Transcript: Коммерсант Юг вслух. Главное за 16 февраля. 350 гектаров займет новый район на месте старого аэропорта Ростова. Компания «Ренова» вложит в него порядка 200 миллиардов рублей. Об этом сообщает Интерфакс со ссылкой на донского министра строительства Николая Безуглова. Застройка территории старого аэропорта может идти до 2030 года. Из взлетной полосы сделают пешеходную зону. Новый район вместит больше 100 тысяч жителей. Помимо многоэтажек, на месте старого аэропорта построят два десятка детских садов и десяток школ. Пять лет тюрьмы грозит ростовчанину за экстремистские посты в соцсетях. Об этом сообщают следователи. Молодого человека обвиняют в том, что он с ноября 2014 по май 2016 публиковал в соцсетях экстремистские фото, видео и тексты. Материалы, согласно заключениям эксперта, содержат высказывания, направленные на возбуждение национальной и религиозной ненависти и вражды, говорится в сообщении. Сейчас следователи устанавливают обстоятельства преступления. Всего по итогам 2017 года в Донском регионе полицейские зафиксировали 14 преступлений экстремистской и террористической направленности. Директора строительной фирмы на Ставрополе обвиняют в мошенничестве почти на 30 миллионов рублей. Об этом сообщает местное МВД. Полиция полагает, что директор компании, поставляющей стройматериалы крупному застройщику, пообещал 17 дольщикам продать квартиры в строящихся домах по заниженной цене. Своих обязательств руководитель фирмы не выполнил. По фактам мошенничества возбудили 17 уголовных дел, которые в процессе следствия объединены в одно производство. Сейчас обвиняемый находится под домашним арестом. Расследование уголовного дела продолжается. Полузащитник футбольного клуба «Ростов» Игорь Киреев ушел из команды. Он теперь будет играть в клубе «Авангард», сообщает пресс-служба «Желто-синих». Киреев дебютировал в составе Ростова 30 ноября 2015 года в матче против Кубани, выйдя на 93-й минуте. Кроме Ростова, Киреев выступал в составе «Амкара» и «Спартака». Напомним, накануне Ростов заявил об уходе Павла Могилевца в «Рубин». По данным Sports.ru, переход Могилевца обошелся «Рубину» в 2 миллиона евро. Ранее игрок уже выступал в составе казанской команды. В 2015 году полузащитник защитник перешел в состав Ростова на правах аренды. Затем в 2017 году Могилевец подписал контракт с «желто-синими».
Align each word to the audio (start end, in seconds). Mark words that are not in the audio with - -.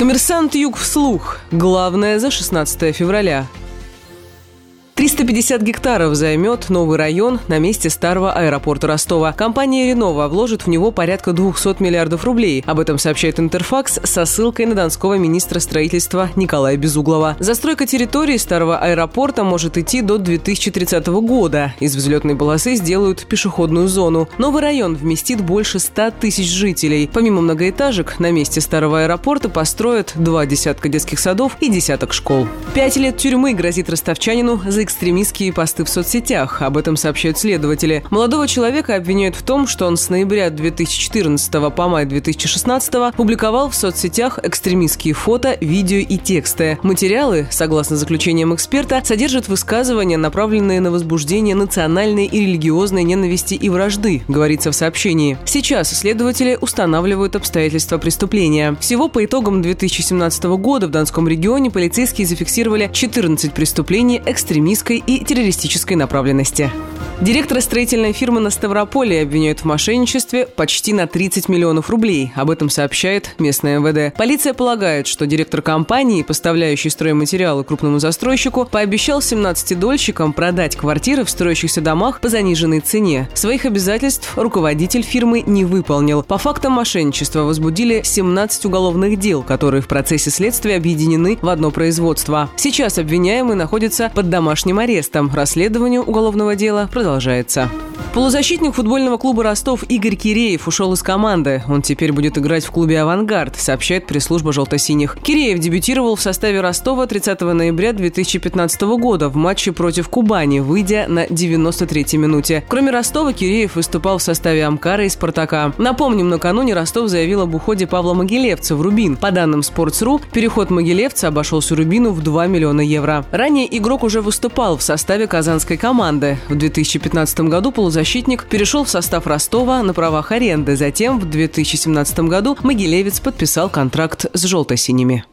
Коммерсант 0.00 0.54
Юг 0.54 0.78
вслух. 0.78 1.40
Главное 1.52 2.18
за 2.18 2.30
16 2.30 2.96
февраля. 2.96 3.46
350 5.20 5.60
гектаров 5.60 6.14
займет 6.14 6.70
новый 6.70 6.96
район 6.96 7.40
на 7.46 7.58
месте 7.58 7.90
старого 7.90 8.32
аэропорта 8.32 8.86
Ростова. 8.86 9.34
Компания 9.34 9.88
«Ренова» 9.88 10.28
вложит 10.28 10.62
в 10.62 10.66
него 10.68 10.92
порядка 10.92 11.34
200 11.34 11.82
миллиардов 11.82 12.24
рублей. 12.24 12.64
Об 12.66 12.80
этом 12.80 12.96
сообщает 12.96 13.38
Интерфакс 13.38 14.00
со 14.02 14.24
ссылкой 14.24 14.64
на 14.64 14.74
донского 14.74 15.18
министра 15.18 15.60
строительства 15.60 16.30
Николая 16.36 16.78
Безуглова. 16.78 17.36
Застройка 17.38 17.86
территории 17.86 18.38
старого 18.38 18.78
аэропорта 18.78 19.44
может 19.44 19.76
идти 19.76 20.00
до 20.00 20.16
2030 20.16 21.06
года. 21.08 21.74
Из 21.80 21.94
взлетной 21.94 22.34
полосы 22.34 22.76
сделают 22.76 23.26
пешеходную 23.26 23.88
зону. 23.88 24.26
Новый 24.38 24.62
район 24.62 24.94
вместит 24.94 25.42
больше 25.42 25.80
100 25.80 26.12
тысяч 26.12 26.48
жителей. 26.50 27.10
Помимо 27.12 27.42
многоэтажек, 27.42 28.20
на 28.20 28.30
месте 28.30 28.62
старого 28.62 29.02
аэропорта 29.02 29.50
построят 29.50 30.14
два 30.14 30.46
десятка 30.46 30.88
детских 30.88 31.18
садов 31.18 31.58
и 31.60 31.68
десяток 31.68 32.14
школ. 32.14 32.48
Пять 32.72 32.96
лет 32.96 33.18
тюрьмы 33.18 33.52
грозит 33.52 33.90
ростовчанину 33.90 34.62
за 34.66 34.82
экстремистские 35.10 35.52
посты 35.52 35.84
в 35.84 35.88
соцсетях. 35.88 36.62
Об 36.62 36.76
этом 36.76 36.94
сообщают 36.94 37.36
следователи. 37.36 38.04
Молодого 38.10 38.46
человека 38.46 38.94
обвиняют 38.94 39.34
в 39.34 39.42
том, 39.42 39.66
что 39.66 39.86
он 39.86 39.96
с 39.96 40.08
ноября 40.08 40.50
2014 40.50 41.50
по 41.74 41.88
май 41.88 42.04
2016 42.04 43.16
публиковал 43.16 43.70
в 43.70 43.74
соцсетях 43.74 44.38
экстремистские 44.40 45.14
фото, 45.14 45.58
видео 45.60 45.98
и 45.98 46.16
тексты. 46.16 46.78
Материалы, 46.84 47.48
согласно 47.50 47.96
заключениям 47.96 48.54
эксперта, 48.54 49.02
содержат 49.04 49.48
высказывания, 49.48 50.16
направленные 50.16 50.80
на 50.80 50.92
возбуждение 50.92 51.56
национальной 51.56 52.26
и 52.26 52.40
религиозной 52.40 53.02
ненависти 53.02 53.54
и 53.54 53.68
вражды, 53.68 54.22
говорится 54.28 54.70
в 54.70 54.76
сообщении. 54.76 55.38
Сейчас 55.44 55.90
следователи 55.90 56.56
устанавливают 56.60 57.34
обстоятельства 57.34 57.98
преступления. 57.98 58.76
Всего 58.80 59.08
по 59.08 59.24
итогам 59.24 59.60
2017 59.60 60.44
года 60.44 60.86
в 60.86 60.90
Донском 60.90 61.26
регионе 61.26 61.68
полицейские 61.68 62.28
зафиксировали 62.28 62.88
14 62.92 63.52
преступлений 63.52 64.22
экстремистской 64.24 64.99
и 65.06 65.24
террористической 65.24 65.96
направленности. 65.96 66.70
Директора 67.20 67.60
строительной 67.60 68.14
фирмы 68.14 68.40
на 68.40 68.48
Ставрополе 68.48 69.20
обвиняют 69.20 69.60
в 69.60 69.64
мошенничестве 69.66 70.46
почти 70.46 70.94
на 70.94 71.06
30 71.06 71.50
миллионов 71.50 71.90
рублей. 71.90 72.32
Об 72.34 72.48
этом 72.48 72.70
сообщает 72.70 73.34
местное 73.38 73.78
МВД. 73.78 74.16
Полиция 74.16 74.54
полагает, 74.54 75.06
что 75.06 75.26
директор 75.26 75.60
компании, 75.60 76.22
поставляющей 76.22 76.88
стройматериалы 76.88 77.62
крупному 77.62 77.98
застройщику, 77.98 78.64
пообещал 78.64 79.20
17 79.20 79.78
дольщикам 79.78 80.32
продать 80.32 80.76
квартиры 80.76 81.24
в 81.26 81.28
строящихся 81.28 81.82
домах 81.82 82.22
по 82.22 82.30
заниженной 82.30 82.80
цене. 82.80 83.28
Своих 83.34 83.66
обязательств 83.66 84.32
руководитель 84.38 85.02
фирмы 85.02 85.42
не 85.44 85.66
выполнил. 85.66 86.22
По 86.22 86.38
фактам 86.38 86.72
мошенничества 86.72 87.42
возбудили 87.42 88.00
17 88.02 88.64
уголовных 88.64 89.18
дел, 89.18 89.42
которые 89.42 89.82
в 89.82 89.88
процессе 89.88 90.30
следствия 90.30 90.76
объединены 90.76 91.38
в 91.42 91.48
одно 91.50 91.70
производство. 91.70 92.48
Сейчас 92.56 92.96
обвиняемый 92.96 93.56
находится 93.56 94.10
под 94.14 94.30
домашним 94.30 94.78
арестом. 94.80 95.30
Расследование 95.32 96.00
уголовного 96.00 96.56
дела 96.56 96.88
продолжается. 96.92 97.70
Полузащитник 98.12 98.74
футбольного 98.74 99.18
клуба 99.18 99.44
«Ростов» 99.44 99.84
Игорь 99.84 100.16
Киреев 100.16 100.66
ушел 100.66 100.92
из 100.94 101.02
команды. 101.02 101.62
Он 101.68 101.80
теперь 101.80 102.12
будет 102.12 102.36
играть 102.38 102.64
в 102.64 102.72
клубе 102.72 103.00
«Авангард», 103.00 103.54
сообщает 103.54 104.08
пресс-служба 104.08 104.52
«Желто-синих». 104.52 105.16
Киреев 105.22 105.60
дебютировал 105.60 106.16
в 106.16 106.20
составе 106.20 106.60
Ростова 106.60 107.06
30 107.06 107.40
ноября 107.40 107.92
2015 107.92 108.80
года 108.98 109.28
в 109.28 109.36
матче 109.36 109.70
против 109.70 110.08
Кубани, 110.08 110.58
выйдя 110.58 111.04
на 111.06 111.24
93-й 111.26 112.16
минуте. 112.16 112.64
Кроме 112.66 112.90
Ростова, 112.90 113.32
Киреев 113.32 113.76
выступал 113.76 114.18
в 114.18 114.22
составе 114.22 114.64
«Амкара» 114.64 115.04
и 115.04 115.08
«Спартака». 115.08 115.72
Напомним, 115.78 116.30
накануне 116.30 116.74
Ростов 116.74 117.08
заявил 117.08 117.42
об 117.42 117.54
уходе 117.54 117.86
Павла 117.86 118.14
Могилевца 118.14 118.74
в 118.74 118.82
«Рубин». 118.82 119.16
По 119.16 119.30
данным 119.30 119.60
Sports.ru, 119.60 120.20
переход 120.32 120.70
Могилевца 120.70 121.28
обошелся 121.28 121.76
«Рубину» 121.76 122.10
в 122.10 122.22
2 122.22 122.48
миллиона 122.48 122.80
евро. 122.80 123.24
Ранее 123.30 123.78
игрок 123.78 124.02
уже 124.02 124.20
выступал 124.20 124.69
в 124.76 124.82
составе 124.82 125.26
казанской 125.26 125.76
команды. 125.76 126.38
В 126.48 126.54
2015 126.54 127.40
году 127.40 127.72
полузащитник 127.72 128.10
защитник 128.10 128.44
перешел 128.44 128.84
в 128.84 128.90
состав 128.90 129.26
Ростова 129.26 129.82
на 129.82 129.94
правах 129.94 130.32
аренды. 130.32 130.76
Затем 130.76 131.18
в 131.18 131.28
2017 131.28 132.20
году 132.20 132.56
Могилевец 132.62 133.20
подписал 133.20 133.70
контракт 133.70 134.26
с 134.32 134.44
«желто-синими». 134.44 135.24